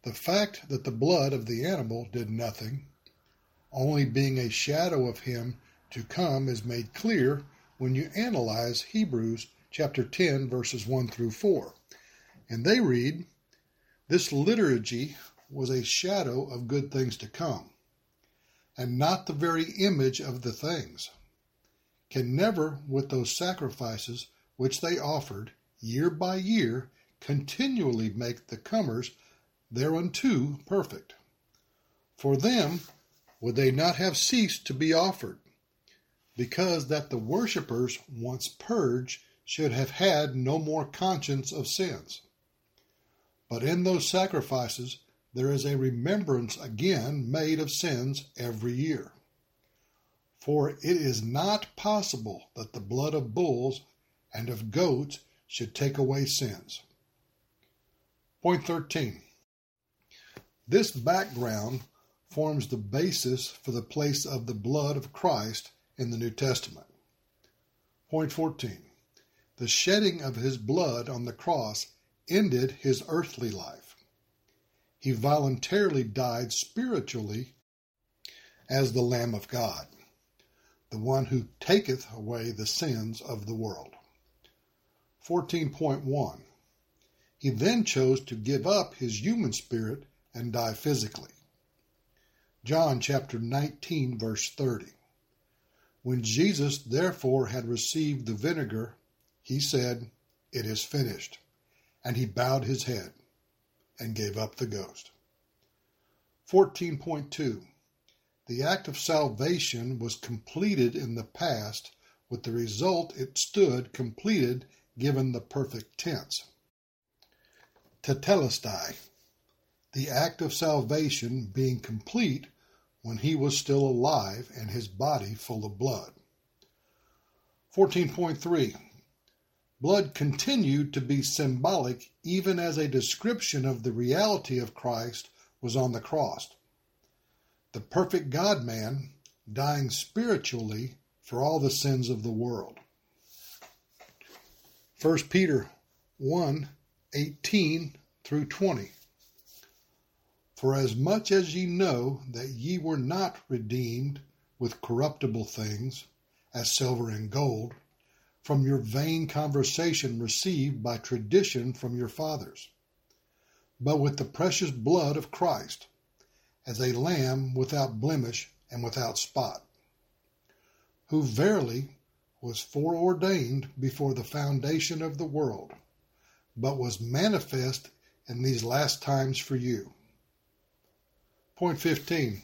The 0.02 0.14
fact 0.14 0.68
that 0.70 0.84
the 0.84 0.92
blood 0.92 1.34
of 1.34 1.46
the 1.46 1.64
animal 1.64 2.08
did 2.12 2.32
nothing, 2.32 2.88
only 3.72 4.06
being 4.06 4.40
a 4.40 4.50
shadow 4.50 5.08
of 5.08 5.20
him 5.20 5.60
to 5.92 6.02
come, 6.04 6.50
is 6.50 6.66
made 6.66 6.96
clear 6.96 7.44
when 7.78 7.94
you 7.94 8.10
analyze 8.16 8.82
Hebrews 8.82 9.46
chapter 9.70 10.04
10, 10.04 10.50
verses 10.50 10.88
1 10.88 11.10
through 11.10 11.32
4. 11.32 11.76
And 12.50 12.66
they 12.66 12.80
read, 12.80 13.28
This 14.08 14.32
liturgy 14.32 15.16
was 15.52 15.70
a 15.70 15.84
shadow 15.84 16.52
of 16.52 16.68
good 16.68 16.92
things 16.92 17.18
to 17.18 17.28
come, 17.28 17.70
and 18.80 18.98
not 18.98 19.26
the 19.26 19.34
very 19.34 19.66
image 19.78 20.22
of 20.22 20.42
the 20.42 20.54
things. 20.54 21.12
Can 22.10 22.34
never, 22.34 22.80
with 22.88 23.10
those 23.10 23.36
sacrifices 23.36 24.28
which 24.56 24.80
they 24.80 24.98
offered 24.98 25.52
year 25.82 26.10
by 26.10 26.38
year, 26.38 26.90
continually 27.20 28.10
make 28.10 28.48
the 28.48 28.56
comers 28.56 29.12
thereunto 29.70 30.62
perfect. 30.66 31.16
For 32.16 32.38
them 32.38 32.80
would 33.42 33.58
they 33.58 33.70
not 33.70 33.98
have 33.98 34.16
ceased 34.16 34.66
to 34.68 34.74
be 34.74 34.94
offered, 34.94 35.40
because 36.38 36.88
that 36.88 37.10
the 37.10 37.18
worshippers 37.18 38.00
once 38.10 38.48
purged 38.48 39.22
should 39.44 39.74
have 39.74 39.90
had 39.92 40.38
no 40.38 40.58
more 40.58 40.86
conscience 40.86 41.52
of 41.52 41.68
sins. 41.68 42.22
But 43.50 43.62
in 43.62 43.84
those 43.84 44.08
sacrifices 44.08 45.00
there 45.34 45.52
is 45.52 45.66
a 45.66 45.78
remembrance 45.78 46.60
again 46.60 47.30
made 47.30 47.60
of 47.60 47.72
sins 47.72 48.26
every 48.38 48.74
year. 48.74 49.12
For 50.40 50.70
it 50.70 50.80
is 50.84 51.22
not 51.22 51.68
possible 51.76 52.50
that 52.56 52.74
the 52.74 52.80
blood 52.80 53.14
of 53.14 53.34
bulls 53.34 53.82
and 54.34 54.50
of 54.50 54.72
goats 54.72 55.20
should 55.48 55.76
take 55.76 55.98
away 55.98 56.26
sins. 56.26 56.82
Point 58.42 58.66
13. 58.66 59.22
This 60.68 60.92
background 60.92 61.82
forms 62.30 62.68
the 62.68 62.78
basis 62.78 63.48
for 63.48 63.72
the 63.72 63.82
place 63.82 64.26
of 64.26 64.46
the 64.46 64.54
blood 64.54 64.96
of 64.96 65.12
Christ 65.12 65.72
in 65.98 66.12
the 66.12 66.18
New 66.18 66.30
Testament. 66.30 66.86
Point 68.10 68.32
14. 68.32 68.78
The 69.58 69.68
shedding 69.68 70.22
of 70.22 70.36
his 70.36 70.58
blood 70.58 71.10
on 71.10 71.26
the 71.26 71.34
cross 71.34 71.88
ended 72.30 72.72
his 72.72 73.04
earthly 73.10 73.50
life. 73.50 73.89
He 75.00 75.12
voluntarily 75.12 76.04
died 76.04 76.52
spiritually 76.52 77.56
as 78.70 78.92
the 78.92 79.02
Lamb 79.02 79.34
of 79.34 79.48
God, 79.48 79.88
the 80.90 80.98
one 80.98 81.26
who 81.26 81.48
taketh 81.62 82.12
away 82.12 82.52
the 82.52 82.68
sins 82.68 83.22
of 83.22 83.46
the 83.46 83.56
world. 83.56 83.96
14.1 85.26 86.42
He 87.38 87.50
then 87.50 87.86
chose 87.86 88.20
to 88.26 88.36
give 88.36 88.68
up 88.68 88.96
his 88.96 89.24
human 89.24 89.54
spirit 89.54 90.04
and 90.34 90.52
die 90.52 90.74
physically. 90.74 91.32
John 92.66 93.00
chapter 93.00 93.40
19, 93.40 94.18
verse 94.18 94.50
30. 94.50 94.88
When 96.02 96.24
Jesus 96.24 96.78
therefore 96.78 97.48
had 97.48 97.70
received 97.70 98.26
the 98.26 98.34
vinegar, 98.34 98.96
he 99.42 99.62
said, 99.62 100.12
It 100.52 100.66
is 100.66 100.84
finished 100.84 101.40
and 102.04 102.18
he 102.18 102.26
bowed 102.26 102.66
his 102.66 102.84
head 102.84 103.14
and 104.00 104.16
gave 104.16 104.38
up 104.38 104.56
the 104.56 104.66
ghost. 104.66 105.12
14.2 106.50 107.66
The 108.48 108.64
act 108.64 108.88
of 108.88 108.98
salvation 108.98 110.00
was 110.00 110.16
completed 110.16 110.96
in 110.96 111.16
the 111.16 111.24
past, 111.24 111.92
with 112.30 112.44
the 112.44 112.52
result 112.52 113.16
it 113.16 113.38
stood 113.38 113.94
completed 113.94 114.66
given 114.98 115.32
the 115.32 115.42
perfect 115.42 115.98
tense. 115.98 116.46
Tetelestai, 118.02 118.96
the 119.94 120.10
act 120.10 120.42
of 120.42 120.54
salvation 120.54 121.46
being 121.46 121.80
complete 121.80 122.48
when 123.02 123.18
he 123.18 123.36
was 123.36 123.58
still 123.58 123.82
alive 123.82 124.52
and 124.56 124.70
his 124.70 124.88
body 124.88 125.36
full 125.36 125.66
of 125.66 125.78
blood. 125.78 126.14
14.3 127.76 128.89
Blood 129.82 130.14
continued 130.14 130.94
to 130.94 131.02
be 131.02 131.22
symbolic 131.22 132.12
even 132.24 132.60
as 132.60 132.78
a 132.78 132.88
description 132.88 133.66
of 133.66 133.84
the 133.84 133.94
reality 133.94 134.60
of 134.60 134.74
Christ 134.74 135.30
was 135.62 135.76
on 135.76 135.94
the 135.94 136.02
cross. 136.02 136.50
The 137.72 137.80
perfect 137.80 138.30
God 138.30 138.66
man 138.66 139.12
dying 139.52 139.90
spiritually 139.90 140.96
for 141.22 141.42
all 141.42 141.60
the 141.60 141.72
sins 141.72 142.10
of 142.10 142.24
the 142.24 142.32
world. 142.32 142.78
1 145.02 145.18
Peter 145.30 145.70
1 146.18 146.68
18 147.14 147.96
through 148.26 148.46
20. 148.46 148.92
For 150.56 150.76
as 150.76 150.94
much 150.94 151.32
as 151.32 151.56
ye 151.56 151.66
know 151.66 152.22
that 152.30 152.50
ye 152.50 152.78
were 152.78 152.98
not 152.98 153.38
redeemed 153.48 154.20
with 154.60 154.82
corruptible 154.82 155.46
things, 155.46 156.04
as 156.54 156.70
silver 156.70 157.10
and 157.10 157.30
gold, 157.30 157.74
from 158.44 158.64
your 158.64 158.78
vain 158.78 159.28
conversation 159.28 160.22
received 160.22 160.82
by 160.82 160.98
tradition 160.98 161.74
from 161.74 161.98
your 161.98 162.10
fathers, 162.10 162.70
but 163.80 164.00
with 164.00 164.18
the 164.18 164.26
precious 164.26 164.72
blood 164.72 165.18
of 165.18 165.32
Christ, 165.32 165.88
as 166.66 166.80
a 166.80 166.98
lamb 166.98 167.54
without 167.54 168.00
blemish 168.00 168.52
and 168.72 168.84
without 168.84 169.18
spot, 169.18 169.64
who 171.08 171.24
verily 171.24 171.90
was 172.42 172.60
foreordained 172.60 173.68
before 173.80 174.14
the 174.14 174.24
foundation 174.24 175.02
of 175.02 175.18
the 175.18 175.26
world, 175.26 175.74
but 176.56 176.78
was 176.78 177.02
manifest 177.02 177.90
in 178.28 178.44
these 178.44 178.64
last 178.64 179.02
times 179.02 179.38
for 179.38 179.56
you. 179.56 179.94
Point 181.56 181.80
15. 181.80 182.42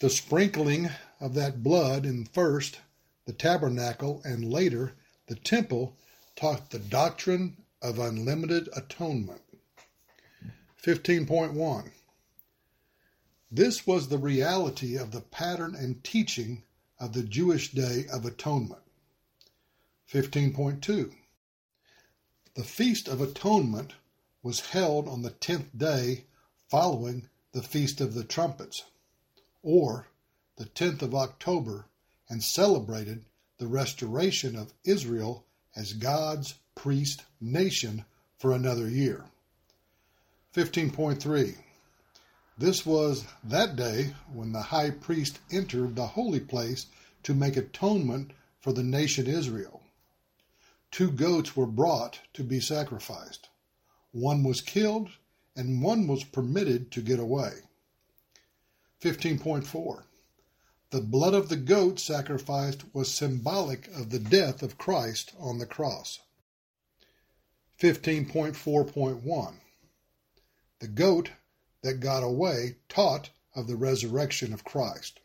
The 0.00 0.10
sprinkling 0.10 0.90
of 1.20 1.34
that 1.34 1.62
blood 1.62 2.04
in 2.04 2.26
first 2.26 2.78
the 3.26 3.32
tabernacle, 3.32 4.20
and 4.24 4.52
later 4.52 4.94
the 5.26 5.34
temple 5.34 5.96
taught 6.36 6.70
the 6.70 6.78
doctrine 6.78 7.56
of 7.80 7.98
unlimited 7.98 8.68
atonement. 8.76 9.40
15.1 10.82 11.90
This 13.50 13.86
was 13.86 14.08
the 14.08 14.18
reality 14.18 14.96
of 14.96 15.12
the 15.12 15.20
pattern 15.20 15.74
and 15.74 16.04
teaching 16.04 16.62
of 16.98 17.12
the 17.12 17.22
Jewish 17.22 17.72
Day 17.72 18.06
of 18.12 18.24
Atonement. 18.24 18.82
15.2 20.12 21.14
The 22.54 22.64
Feast 22.64 23.08
of 23.08 23.20
Atonement 23.20 23.94
was 24.42 24.60
held 24.60 25.08
on 25.08 25.22
the 25.22 25.30
tenth 25.30 25.76
day 25.76 26.24
following 26.68 27.28
the 27.52 27.62
Feast 27.62 28.00
of 28.00 28.14
the 28.14 28.24
Trumpets, 28.24 28.84
or 29.62 30.08
the 30.56 30.66
10th 30.66 31.02
of 31.02 31.14
October 31.14 31.86
and 32.34 32.42
celebrated 32.42 33.24
the 33.58 33.66
restoration 33.68 34.56
of 34.56 34.74
Israel 34.82 35.46
as 35.76 35.92
God's 35.92 36.54
priest 36.74 37.22
nation 37.40 38.04
for 38.38 38.50
another 38.52 38.88
year. 38.88 39.24
15.3 40.52 41.54
This 42.58 42.84
was 42.84 43.24
that 43.44 43.76
day 43.76 44.14
when 44.32 44.50
the 44.50 44.62
high 44.62 44.90
priest 44.90 45.38
entered 45.52 45.94
the 45.94 46.08
holy 46.08 46.40
place 46.40 46.86
to 47.22 47.34
make 47.34 47.56
atonement 47.56 48.32
for 48.60 48.72
the 48.72 48.82
nation 48.82 49.28
Israel. 49.28 49.80
Two 50.90 51.12
goats 51.12 51.54
were 51.54 51.66
brought 51.66 52.18
to 52.32 52.42
be 52.42 52.58
sacrificed. 52.58 53.48
One 54.10 54.42
was 54.42 54.60
killed, 54.60 55.08
and 55.54 55.80
one 55.80 56.08
was 56.08 56.24
permitted 56.24 56.90
to 56.90 57.00
get 57.00 57.20
away. 57.20 57.52
15.4 59.00 60.02
the 60.94 61.00
blood 61.00 61.34
of 61.34 61.48
the 61.48 61.56
goat 61.56 61.98
sacrificed 61.98 62.84
was 62.92 63.10
symbolic 63.10 63.88
of 63.96 64.10
the 64.10 64.18
death 64.20 64.62
of 64.62 64.78
Christ 64.78 65.32
on 65.40 65.58
the 65.58 65.66
cross. 65.66 66.20
15.4.1 67.80 69.54
The 70.78 70.86
goat 70.86 71.30
that 71.82 71.94
got 71.94 72.22
away 72.22 72.76
taught 72.88 73.30
of 73.56 73.66
the 73.66 73.74
resurrection 73.74 74.52
of 74.52 74.62
Christ. 74.62 75.18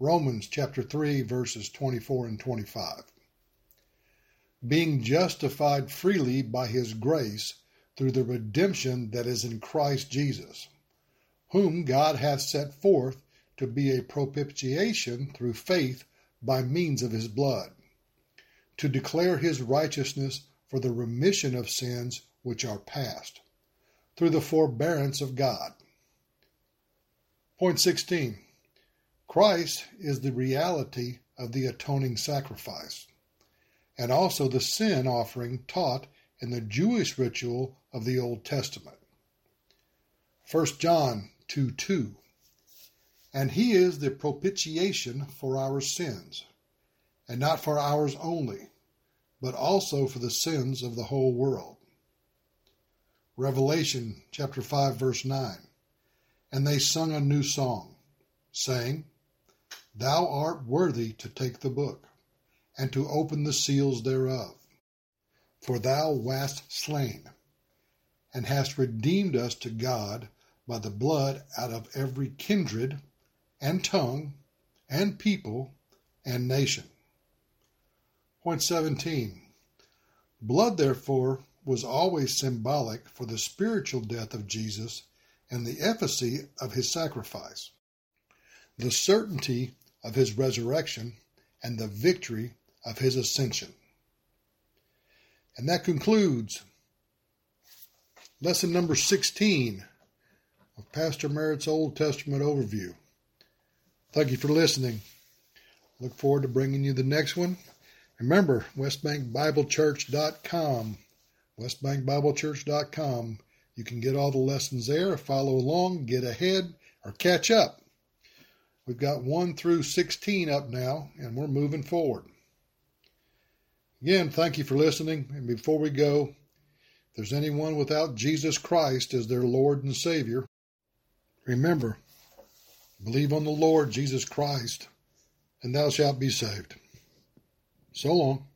Romans 0.00 0.48
chapter 0.48 0.82
3 0.82 1.20
verses 1.20 1.68
24 1.68 2.28
and 2.28 2.40
25. 2.40 3.02
Being 4.66 5.02
justified 5.02 5.92
freely 5.92 6.40
by 6.40 6.66
his 6.66 6.94
grace 6.94 7.56
through 7.98 8.12
the 8.12 8.24
redemption 8.24 9.10
that 9.10 9.26
is 9.26 9.44
in 9.44 9.60
Christ 9.60 10.10
Jesus, 10.10 10.68
whom 11.50 11.84
God 11.84 12.16
hath 12.16 12.40
set 12.40 12.72
forth 12.72 13.22
to 13.62 13.68
be 13.68 13.96
a 13.96 14.02
propitiation 14.02 15.30
through 15.32 15.52
faith 15.52 16.02
by 16.42 16.62
means 16.62 17.00
of 17.00 17.12
his 17.12 17.28
blood, 17.28 17.70
to 18.76 18.88
declare 18.88 19.38
his 19.38 19.62
righteousness 19.62 20.40
for 20.66 20.80
the 20.80 20.90
remission 20.90 21.54
of 21.54 21.70
sins 21.70 22.22
which 22.42 22.64
are 22.64 22.80
past, 22.80 23.40
through 24.16 24.30
the 24.30 24.40
forbearance 24.40 25.20
of 25.20 25.36
God. 25.36 25.74
Point 27.56 27.78
16. 27.78 28.36
Christ 29.28 29.84
is 30.00 30.20
the 30.20 30.32
reality 30.32 31.20
of 31.38 31.52
the 31.52 31.66
atoning 31.66 32.16
sacrifice, 32.16 33.06
and 33.96 34.10
also 34.10 34.48
the 34.48 34.60
sin 34.60 35.06
offering 35.06 35.62
taught 35.68 36.08
in 36.40 36.50
the 36.50 36.60
Jewish 36.60 37.16
ritual 37.16 37.78
of 37.92 38.04
the 38.04 38.18
Old 38.18 38.44
Testament. 38.44 38.98
1 40.50 40.66
John 40.80 41.30
2 41.46 41.70
2. 41.70 42.16
And 43.34 43.50
he 43.50 43.72
is 43.72 43.98
the 43.98 44.10
propitiation 44.10 45.24
for 45.26 45.56
our 45.56 45.80
sins, 45.80 46.44
and 47.26 47.40
not 47.40 47.60
for 47.60 47.78
ours 47.78 48.14
only, 48.20 48.68
but 49.40 49.54
also 49.54 50.06
for 50.06 50.18
the 50.18 50.30
sins 50.30 50.82
of 50.82 50.96
the 50.96 51.04
whole 51.04 51.32
world. 51.32 51.76
Revelation 53.36 54.22
chapter 54.30 54.60
5 54.60 54.96
verse 54.96 55.24
9. 55.24 55.56
And 56.52 56.66
they 56.66 56.78
sung 56.78 57.12
a 57.12 57.20
new 57.20 57.42
song, 57.42 57.96
saying, 58.52 59.06
Thou 59.94 60.28
art 60.28 60.66
worthy 60.66 61.12
to 61.14 61.28
take 61.30 61.60
the 61.60 61.70
book, 61.70 62.06
and 62.76 62.92
to 62.92 63.08
open 63.08 63.44
the 63.44 63.52
seals 63.52 64.02
thereof. 64.02 64.54
For 65.62 65.78
thou 65.78 66.12
wast 66.12 66.70
slain, 66.70 67.30
and 68.34 68.46
hast 68.46 68.76
redeemed 68.76 69.36
us 69.36 69.54
to 69.56 69.70
God 69.70 70.28
by 70.66 70.78
the 70.78 70.90
blood 70.90 71.42
out 71.56 71.70
of 71.70 71.88
every 71.94 72.30
kindred, 72.30 73.00
and 73.62 73.82
tongue, 73.82 74.34
and 74.90 75.18
people, 75.18 75.72
and 76.26 76.46
nation. 76.48 76.84
Point 78.42 78.62
17. 78.62 79.40
Blood, 80.42 80.76
therefore, 80.76 81.44
was 81.64 81.84
always 81.84 82.36
symbolic 82.36 83.08
for 83.08 83.24
the 83.24 83.38
spiritual 83.38 84.00
death 84.00 84.34
of 84.34 84.48
Jesus 84.48 85.04
and 85.50 85.64
the 85.64 85.80
efficacy 85.80 86.40
of 86.60 86.72
his 86.72 86.90
sacrifice, 86.90 87.70
the 88.76 88.90
certainty 88.90 89.74
of 90.02 90.16
his 90.16 90.36
resurrection, 90.36 91.14
and 91.62 91.78
the 91.78 91.86
victory 91.86 92.54
of 92.84 92.98
his 92.98 93.14
ascension. 93.14 93.72
And 95.56 95.68
that 95.68 95.84
concludes 95.84 96.64
lesson 98.40 98.72
number 98.72 98.96
16 98.96 99.84
of 100.76 100.92
Pastor 100.92 101.28
Merritt's 101.28 101.68
Old 101.68 101.96
Testament 101.96 102.42
overview. 102.42 102.94
Thank 104.12 104.30
you 104.30 104.36
for 104.36 104.48
listening. 104.48 105.00
Look 105.98 106.14
forward 106.16 106.42
to 106.42 106.48
bringing 106.48 106.84
you 106.84 106.92
the 106.92 107.02
next 107.02 107.34
one. 107.36 107.56
Remember, 108.20 108.66
westbankbiblechurch.com. 108.76 110.98
westbankbiblechurch.com. 111.58 113.38
You 113.74 113.84
can 113.84 114.00
get 114.00 114.14
all 114.14 114.30
the 114.30 114.36
lessons 114.36 114.86
there, 114.86 115.16
follow 115.16 115.52
along, 115.52 116.04
get 116.04 116.24
ahead, 116.24 116.74
or 117.04 117.12
catch 117.12 117.50
up. 117.50 117.80
We've 118.86 118.98
got 118.98 119.22
1 119.22 119.56
through 119.56 119.84
16 119.84 120.50
up 120.50 120.68
now, 120.68 121.08
and 121.18 121.34
we're 121.34 121.46
moving 121.46 121.82
forward. 121.82 122.26
Again, 124.02 124.28
thank 124.28 124.58
you 124.58 124.64
for 124.64 124.74
listening. 124.74 125.30
And 125.34 125.46
before 125.46 125.78
we 125.78 125.88
go, 125.88 126.28
if 126.30 126.36
there's 127.16 127.32
anyone 127.32 127.76
without 127.76 128.14
Jesus 128.14 128.58
Christ 128.58 129.14
as 129.14 129.26
their 129.26 129.44
Lord 129.44 129.84
and 129.84 129.96
Savior, 129.96 130.44
remember, 131.46 131.96
believe 133.04 133.32
on 133.32 133.44
the 133.44 133.50
Lord 133.50 133.90
Jesus 133.90 134.24
Christ, 134.24 134.88
and 135.62 135.74
thou 135.74 135.90
shalt 135.90 136.18
be 136.18 136.30
saved. 136.30 136.76
So 137.92 138.12
long. 138.12 138.46